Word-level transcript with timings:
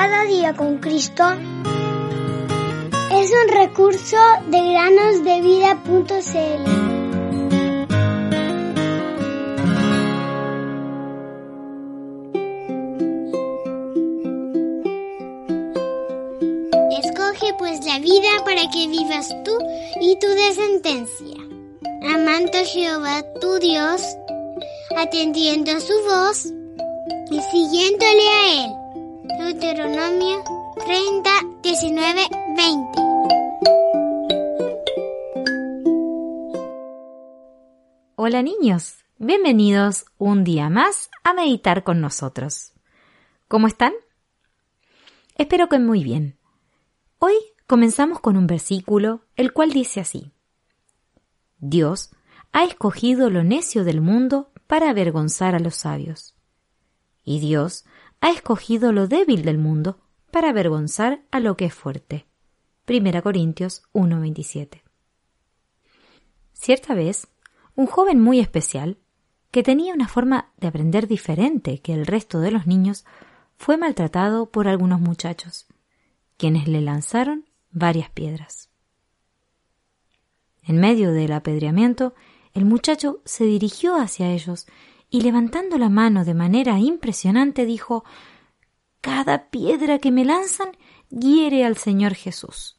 Cada 0.00 0.26
día 0.26 0.54
con 0.54 0.78
Cristo 0.78 1.24
es 3.10 3.32
un 3.32 3.48
recurso 3.52 4.16
de 4.46 4.60
granosdevida.cl. 4.70 6.64
Escoge 17.02 17.54
pues 17.58 17.84
la 17.84 17.98
vida 17.98 18.28
para 18.44 18.70
que 18.70 18.86
vivas 18.86 19.34
tú 19.44 19.58
y 20.00 20.16
tu 20.20 20.28
descendencia, 20.28 21.38
amando 22.14 22.56
a 22.56 22.64
Jehová 22.64 23.24
tu 23.40 23.58
Dios, 23.58 24.00
atendiendo 24.96 25.72
a 25.72 25.80
su 25.80 25.94
voz 26.04 26.46
y 27.32 27.40
siguiéndole 27.50 28.28
a 28.28 28.64
él. 28.64 28.77
Deuteronomio 29.36 30.42
30, 30.86 31.30
19, 31.62 32.22
20. 32.56 33.00
Hola 38.16 38.42
niños, 38.42 39.04
bienvenidos 39.18 40.06
un 40.16 40.44
día 40.44 40.70
más 40.70 41.10
a 41.24 41.34
meditar 41.34 41.84
con 41.84 42.00
nosotros. 42.00 42.72
¿Cómo 43.48 43.66
están? 43.66 43.92
Espero 45.36 45.68
que 45.68 45.78
muy 45.78 46.02
bien. 46.02 46.38
Hoy 47.18 47.34
comenzamos 47.66 48.20
con 48.20 48.38
un 48.38 48.46
versículo 48.46 49.26
el 49.36 49.52
cual 49.52 49.72
dice 49.72 50.00
así. 50.00 50.32
Dios 51.58 52.10
ha 52.52 52.64
escogido 52.64 53.28
lo 53.28 53.44
necio 53.44 53.84
del 53.84 54.00
mundo 54.00 54.50
para 54.66 54.88
avergonzar 54.88 55.54
a 55.54 55.58
los 55.58 55.74
sabios. 55.74 56.34
Y 57.24 57.40
Dios 57.40 57.84
ha 58.20 58.30
escogido 58.30 58.92
lo 58.92 59.06
débil 59.06 59.44
del 59.44 59.58
mundo 59.58 59.98
para 60.30 60.50
avergonzar 60.50 61.22
a 61.30 61.40
lo 61.40 61.56
que 61.56 61.66
es 61.66 61.74
fuerte. 61.74 62.26
1 62.86 63.22
Corintios 63.22 63.82
1:27. 63.92 64.82
Cierta 66.52 66.94
vez, 66.94 67.28
un 67.74 67.86
joven 67.86 68.20
muy 68.20 68.40
especial, 68.40 68.98
que 69.50 69.62
tenía 69.62 69.94
una 69.94 70.08
forma 70.08 70.50
de 70.56 70.68
aprender 70.68 71.06
diferente 71.06 71.80
que 71.80 71.94
el 71.94 72.06
resto 72.06 72.40
de 72.40 72.50
los 72.50 72.66
niños, 72.66 73.04
fue 73.56 73.76
maltratado 73.76 74.50
por 74.50 74.68
algunos 74.68 75.00
muchachos, 75.00 75.66
quienes 76.36 76.68
le 76.68 76.80
lanzaron 76.80 77.48
varias 77.70 78.10
piedras. 78.10 78.70
En 80.62 80.78
medio 80.78 81.12
del 81.12 81.32
apedreamiento, 81.32 82.14
el 82.52 82.64
muchacho 82.64 83.22
se 83.24 83.44
dirigió 83.44 83.96
hacia 83.96 84.30
ellos 84.30 84.66
y 85.10 85.22
levantando 85.22 85.78
la 85.78 85.88
mano 85.88 86.24
de 86.24 86.34
manera 86.34 86.78
impresionante 86.78 87.64
dijo 87.64 88.04
Cada 89.00 89.48
piedra 89.50 89.98
que 89.98 90.10
me 90.10 90.24
lanzan 90.24 90.70
hiere 91.08 91.64
al 91.64 91.76
Señor 91.76 92.14
Jesús. 92.14 92.78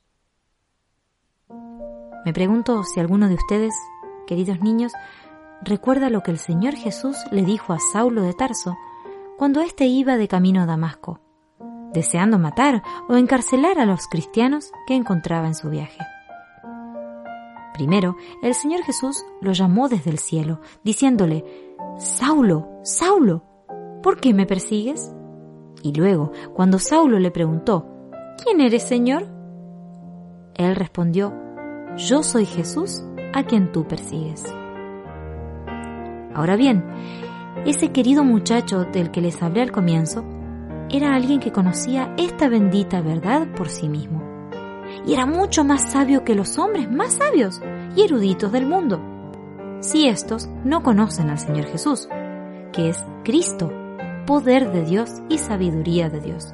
Me 2.25 2.33
pregunto 2.33 2.83
si 2.83 2.99
alguno 2.99 3.27
de 3.29 3.35
ustedes, 3.35 3.73
queridos 4.27 4.61
niños, 4.61 4.91
recuerda 5.61 6.09
lo 6.09 6.21
que 6.21 6.31
el 6.31 6.37
Señor 6.37 6.75
Jesús 6.75 7.17
le 7.31 7.43
dijo 7.43 7.73
a 7.73 7.79
Saulo 7.79 8.21
de 8.21 8.33
Tarso 8.33 8.77
cuando 9.37 9.61
éste 9.61 9.85
iba 9.85 10.17
de 10.17 10.27
camino 10.27 10.61
a 10.61 10.65
Damasco, 10.65 11.21
deseando 11.93 12.37
matar 12.37 12.83
o 13.07 13.15
encarcelar 13.15 13.79
a 13.79 13.85
los 13.85 14.07
cristianos 14.07 14.71
que 14.85 14.95
encontraba 14.95 15.47
en 15.47 15.55
su 15.55 15.69
viaje. 15.69 15.99
Primero, 17.79 18.17
el 18.41 18.53
Señor 18.55 18.81
Jesús 18.81 19.23
lo 19.39 19.53
llamó 19.53 19.87
desde 19.87 20.09
el 20.11 20.17
cielo, 20.17 20.59
diciéndole, 20.83 21.45
Saulo, 21.97 22.67
Saulo, 22.83 23.45
¿por 24.03 24.19
qué 24.19 24.33
me 24.33 24.45
persigues? 24.45 25.13
Y 25.81 25.93
luego, 25.93 26.33
cuando 26.53 26.77
Saulo 26.77 27.19
le 27.19 27.31
preguntó, 27.31 27.87
¿quién 28.43 28.59
eres, 28.59 28.83
Señor? 28.83 29.27
Él 30.55 30.75
respondió, 30.75 31.33
yo 31.95 32.21
soy 32.21 32.45
Jesús 32.45 33.01
a 33.33 33.43
quien 33.43 33.71
tú 33.71 33.87
persigues. 33.87 34.43
Ahora 36.35 36.57
bien, 36.57 36.83
ese 37.65 37.93
querido 37.93 38.25
muchacho 38.25 38.83
del 38.83 39.09
que 39.09 39.21
les 39.21 39.41
hablé 39.41 39.61
al 39.61 39.71
comienzo 39.71 40.25
era 40.89 41.15
alguien 41.15 41.39
que 41.39 41.53
conocía 41.53 42.13
esta 42.17 42.49
bendita 42.49 42.99
verdad 42.99 43.47
por 43.55 43.69
sí 43.69 43.87
mismo. 43.87 44.28
Y 45.05 45.13
era 45.13 45.25
mucho 45.25 45.63
más 45.63 45.91
sabio 45.91 46.23
que 46.23 46.35
los 46.35 46.57
hombres 46.57 46.91
más 46.91 47.13
sabios 47.13 47.61
y 47.95 48.03
eruditos 48.03 48.51
del 48.51 48.65
mundo 48.65 48.99
si 49.81 50.07
estos 50.07 50.49
no 50.65 50.83
conocen 50.83 51.29
al 51.29 51.39
Señor 51.39 51.65
Jesús, 51.65 52.09
que 52.73 52.89
es 52.89 53.03
Cristo, 53.23 53.71
poder 54.25 54.71
de 54.71 54.83
Dios 54.83 55.09
y 55.29 55.37
sabiduría 55.37 56.09
de 56.09 56.19
Dios. 56.19 56.53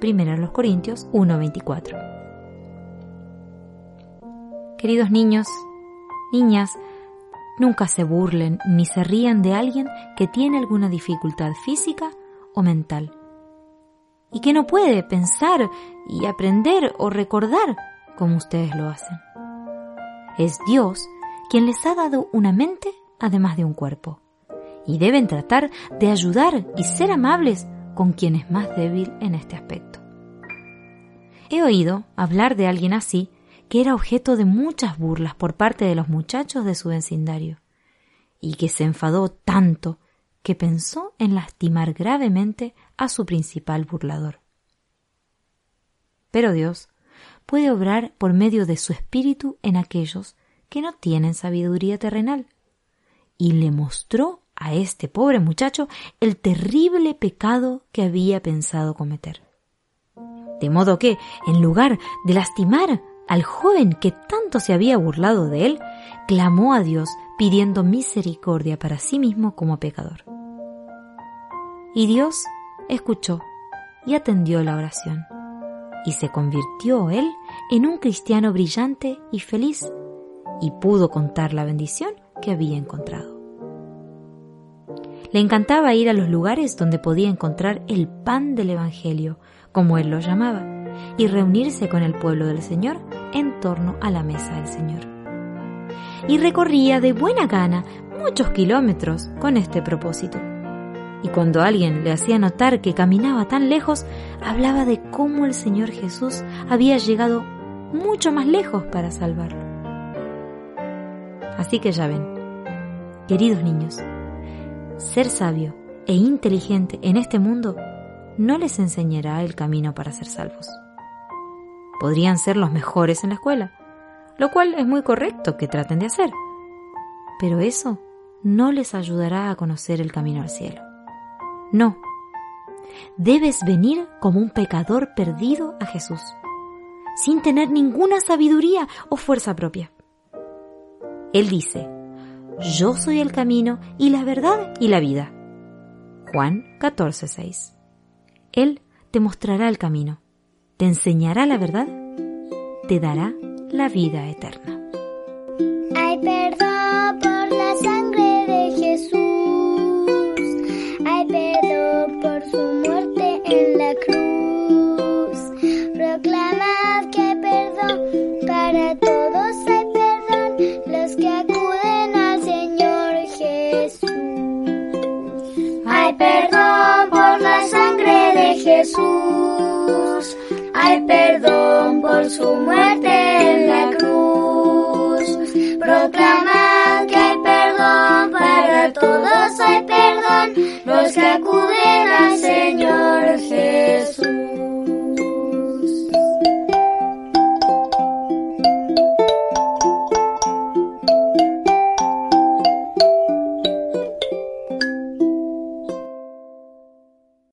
Primero 0.00 0.36
los 0.36 0.52
Corintios 0.52 1.08
1:24. 1.12 1.98
Queridos 4.78 5.10
niños, 5.10 5.48
niñas, 6.32 6.78
nunca 7.58 7.86
se 7.88 8.04
burlen 8.04 8.58
ni 8.66 8.86
se 8.86 9.04
rían 9.04 9.42
de 9.42 9.54
alguien 9.54 9.88
que 10.16 10.26
tiene 10.26 10.58
alguna 10.58 10.88
dificultad 10.88 11.52
física 11.64 12.10
o 12.54 12.62
mental 12.62 13.12
y 14.32 14.40
que 14.40 14.52
no 14.52 14.66
puede 14.66 15.02
pensar 15.02 15.68
y 16.08 16.26
aprender 16.26 16.94
o 16.98 17.10
recordar 17.10 17.76
como 18.16 18.36
ustedes 18.36 18.74
lo 18.74 18.88
hacen. 18.88 19.18
Es 20.38 20.58
Dios 20.66 21.06
quien 21.50 21.66
les 21.66 21.84
ha 21.84 21.94
dado 21.94 22.28
una 22.32 22.52
mente 22.52 22.92
además 23.20 23.56
de 23.56 23.64
un 23.64 23.74
cuerpo. 23.74 24.20
Y 24.86 24.98
deben 24.98 25.28
tratar 25.28 25.70
de 26.00 26.10
ayudar 26.10 26.66
y 26.76 26.84
ser 26.84 27.12
amables 27.12 27.66
con 27.94 28.12
quien 28.12 28.34
es 28.34 28.50
más 28.50 28.74
débil 28.76 29.12
en 29.20 29.34
este 29.34 29.54
aspecto. 29.54 30.00
He 31.50 31.62
oído 31.62 32.04
hablar 32.16 32.56
de 32.56 32.66
alguien 32.66 32.92
así 32.92 33.30
que 33.68 33.80
era 33.80 33.94
objeto 33.94 34.36
de 34.36 34.44
muchas 34.44 34.98
burlas 34.98 35.34
por 35.34 35.54
parte 35.54 35.84
de 35.84 35.94
los 35.94 36.08
muchachos 36.08 36.64
de 36.64 36.74
su 36.74 36.88
vecindario, 36.88 37.58
y 38.40 38.54
que 38.54 38.68
se 38.68 38.84
enfadó 38.84 39.30
tanto 39.30 39.98
que 40.42 40.54
pensó 40.54 41.14
en 41.18 41.34
lastimar 41.34 41.92
gravemente 41.92 42.74
a 42.96 43.08
su 43.08 43.24
principal 43.26 43.84
burlador. 43.84 44.40
Pero 46.30 46.52
Dios 46.52 46.88
puede 47.46 47.70
obrar 47.70 48.12
por 48.18 48.32
medio 48.32 48.66
de 48.66 48.76
su 48.76 48.92
espíritu 48.92 49.58
en 49.62 49.76
aquellos 49.76 50.36
que 50.68 50.80
no 50.80 50.94
tienen 50.94 51.34
sabiduría 51.34 51.98
terrenal. 51.98 52.46
Y 53.36 53.52
le 53.52 53.70
mostró 53.70 54.40
a 54.56 54.74
este 54.74 55.08
pobre 55.08 55.38
muchacho 55.38 55.88
el 56.20 56.36
terrible 56.36 57.14
pecado 57.14 57.84
que 57.92 58.02
había 58.02 58.42
pensado 58.42 58.94
cometer. 58.94 59.42
De 60.60 60.70
modo 60.70 60.98
que, 60.98 61.18
en 61.46 61.60
lugar 61.60 61.98
de 62.24 62.34
lastimar 62.34 63.02
al 63.28 63.42
joven 63.42 63.94
que 63.94 64.12
tanto 64.12 64.60
se 64.60 64.72
había 64.72 64.96
burlado 64.96 65.48
de 65.48 65.66
él, 65.66 65.80
clamó 66.26 66.74
a 66.74 66.80
Dios 66.82 67.08
pidiendo 67.38 67.82
misericordia 67.82 68.78
para 68.78 68.98
sí 68.98 69.18
mismo 69.18 69.54
como 69.54 69.78
pecador. 69.78 70.24
Y 71.94 72.06
Dios 72.06 72.44
escuchó 72.88 73.40
y 74.06 74.14
atendió 74.14 74.62
la 74.62 74.76
oración, 74.76 75.24
y 76.04 76.12
se 76.12 76.30
convirtió 76.30 77.10
él 77.10 77.30
en 77.70 77.86
un 77.86 77.98
cristiano 77.98 78.52
brillante 78.52 79.18
y 79.30 79.40
feliz 79.40 79.90
y 80.60 80.70
pudo 80.70 81.10
contar 81.10 81.52
la 81.52 81.64
bendición 81.64 82.12
que 82.40 82.52
había 82.52 82.76
encontrado. 82.76 83.40
Le 85.32 85.40
encantaba 85.40 85.94
ir 85.94 86.08
a 86.08 86.12
los 86.12 86.28
lugares 86.28 86.76
donde 86.76 86.98
podía 86.98 87.28
encontrar 87.28 87.82
el 87.88 88.06
pan 88.06 88.54
del 88.54 88.70
Evangelio, 88.70 89.38
como 89.72 89.96
él 89.96 90.08
lo 90.10 90.20
llamaba, 90.20 90.64
y 91.16 91.26
reunirse 91.26 91.88
con 91.88 92.02
el 92.02 92.14
pueblo 92.14 92.46
del 92.46 92.62
Señor 92.62 92.98
en 93.32 93.58
torno 93.60 93.96
a 94.00 94.10
la 94.10 94.22
mesa 94.22 94.54
del 94.56 94.66
Señor. 94.66 95.21
Y 96.28 96.38
recorría 96.38 97.00
de 97.00 97.12
buena 97.12 97.46
gana 97.46 97.84
muchos 98.18 98.50
kilómetros 98.50 99.28
con 99.40 99.56
este 99.56 99.82
propósito. 99.82 100.38
Y 101.22 101.28
cuando 101.28 101.62
alguien 101.62 102.04
le 102.04 102.12
hacía 102.12 102.38
notar 102.38 102.80
que 102.80 102.94
caminaba 102.94 103.46
tan 103.46 103.68
lejos, 103.68 104.04
hablaba 104.44 104.84
de 104.84 105.00
cómo 105.10 105.44
el 105.44 105.54
Señor 105.54 105.90
Jesús 105.90 106.42
había 106.68 106.98
llegado 106.98 107.42
mucho 107.92 108.32
más 108.32 108.46
lejos 108.46 108.84
para 108.84 109.10
salvarlo. 109.10 109.60
Así 111.58 111.78
que 111.78 111.92
ya 111.92 112.06
ven, 112.06 112.24
queridos 113.28 113.62
niños, 113.62 113.98
ser 114.96 115.26
sabio 115.26 115.76
e 116.06 116.14
inteligente 116.14 116.98
en 117.02 117.16
este 117.16 117.38
mundo 117.38 117.76
no 118.38 118.58
les 118.58 118.78
enseñará 118.78 119.42
el 119.42 119.54
camino 119.54 119.94
para 119.94 120.12
ser 120.12 120.26
salvos. 120.26 120.68
Podrían 122.00 122.38
ser 122.38 122.56
los 122.56 122.72
mejores 122.72 123.22
en 123.22 123.30
la 123.30 123.34
escuela, 123.34 123.72
lo 124.38 124.50
cual 124.50 124.74
es 124.74 124.86
muy 124.86 125.02
correcto 125.02 125.56
que 125.56 125.68
traten 125.68 126.00
de 126.00 126.06
hacer, 126.06 126.30
pero 127.38 127.60
eso 127.60 127.98
no 128.42 128.72
les 128.72 128.94
ayudará 128.94 129.50
a 129.50 129.56
conocer 129.56 130.00
el 130.00 130.12
camino 130.12 130.42
al 130.42 130.48
cielo. 130.48 130.82
No, 131.72 131.96
debes 133.16 133.60
venir 133.64 134.06
como 134.20 134.40
un 134.40 134.50
pecador 134.50 135.14
perdido 135.14 135.76
a 135.80 135.86
Jesús, 135.86 136.20
sin 137.16 137.42
tener 137.42 137.70
ninguna 137.70 138.20
sabiduría 138.20 138.88
o 139.08 139.16
fuerza 139.16 139.54
propia. 139.54 139.92
Él 141.32 141.48
dice, 141.48 141.88
Yo 142.78 142.94
soy 142.94 143.20
el 143.20 143.32
camino 143.32 143.80
y 143.98 144.10
la 144.10 144.24
verdad 144.24 144.74
y 144.80 144.88
la 144.88 145.00
vida. 145.00 145.32
Juan 146.32 146.78
14:6. 146.78 147.74
Él 148.52 148.82
te 149.10 149.20
mostrará 149.20 149.68
el 149.68 149.78
camino, 149.78 150.20
te 150.76 150.86
enseñará 150.86 151.46
la 151.46 151.58
verdad, 151.58 151.86
te 152.88 153.00
dará 153.00 153.34
la 153.72 153.88
vida 153.88 154.28
eterna. 154.28 154.78
Hay 155.96 156.18
perdón 156.18 157.18
por 157.20 157.48
la 157.50 157.74
sangre 157.82 158.44
de 158.46 158.70
Jesús. 158.82 160.40
Hay 161.06 161.26
perdón 161.26 162.20
por 162.20 162.42
su 162.50 162.60
muerte 162.84 163.40
en 163.46 163.78
la 163.78 163.94
cruz. 164.04 165.38
Proclamad 165.94 167.10
que 167.12 167.20
hay 167.20 167.36
perdón 167.36 167.98
para 168.46 168.94
todos. 168.96 169.56
Hay 169.66 169.84
perdón 169.96 170.48
los 170.86 171.16
que 171.16 171.28
acuden 171.28 172.14
al 172.14 172.42
Señor 172.42 173.14
Jesús. 173.38 174.10
Hay 175.86 176.12
perdón 176.14 177.10
por 177.10 177.40
la 177.40 177.66
sangre 177.68 178.32
de 178.34 178.54
Jesús. 178.60 180.36
Hay 180.74 181.00
perdón 181.06 182.02
por 182.02 182.28
su 182.28 182.54
muerte. 182.54 183.41
Proclamad 185.82 187.06
que 187.08 187.16
hay 187.16 187.38
perdón, 187.38 188.30
para 188.30 188.92
todos 188.92 189.60
hay 189.60 189.82
perdón, 189.82 190.54
los 190.84 191.12
que 191.12 191.26
acuden 191.26 192.08
al 192.08 192.38
Señor 192.38 193.38
Jesús. 193.40 194.51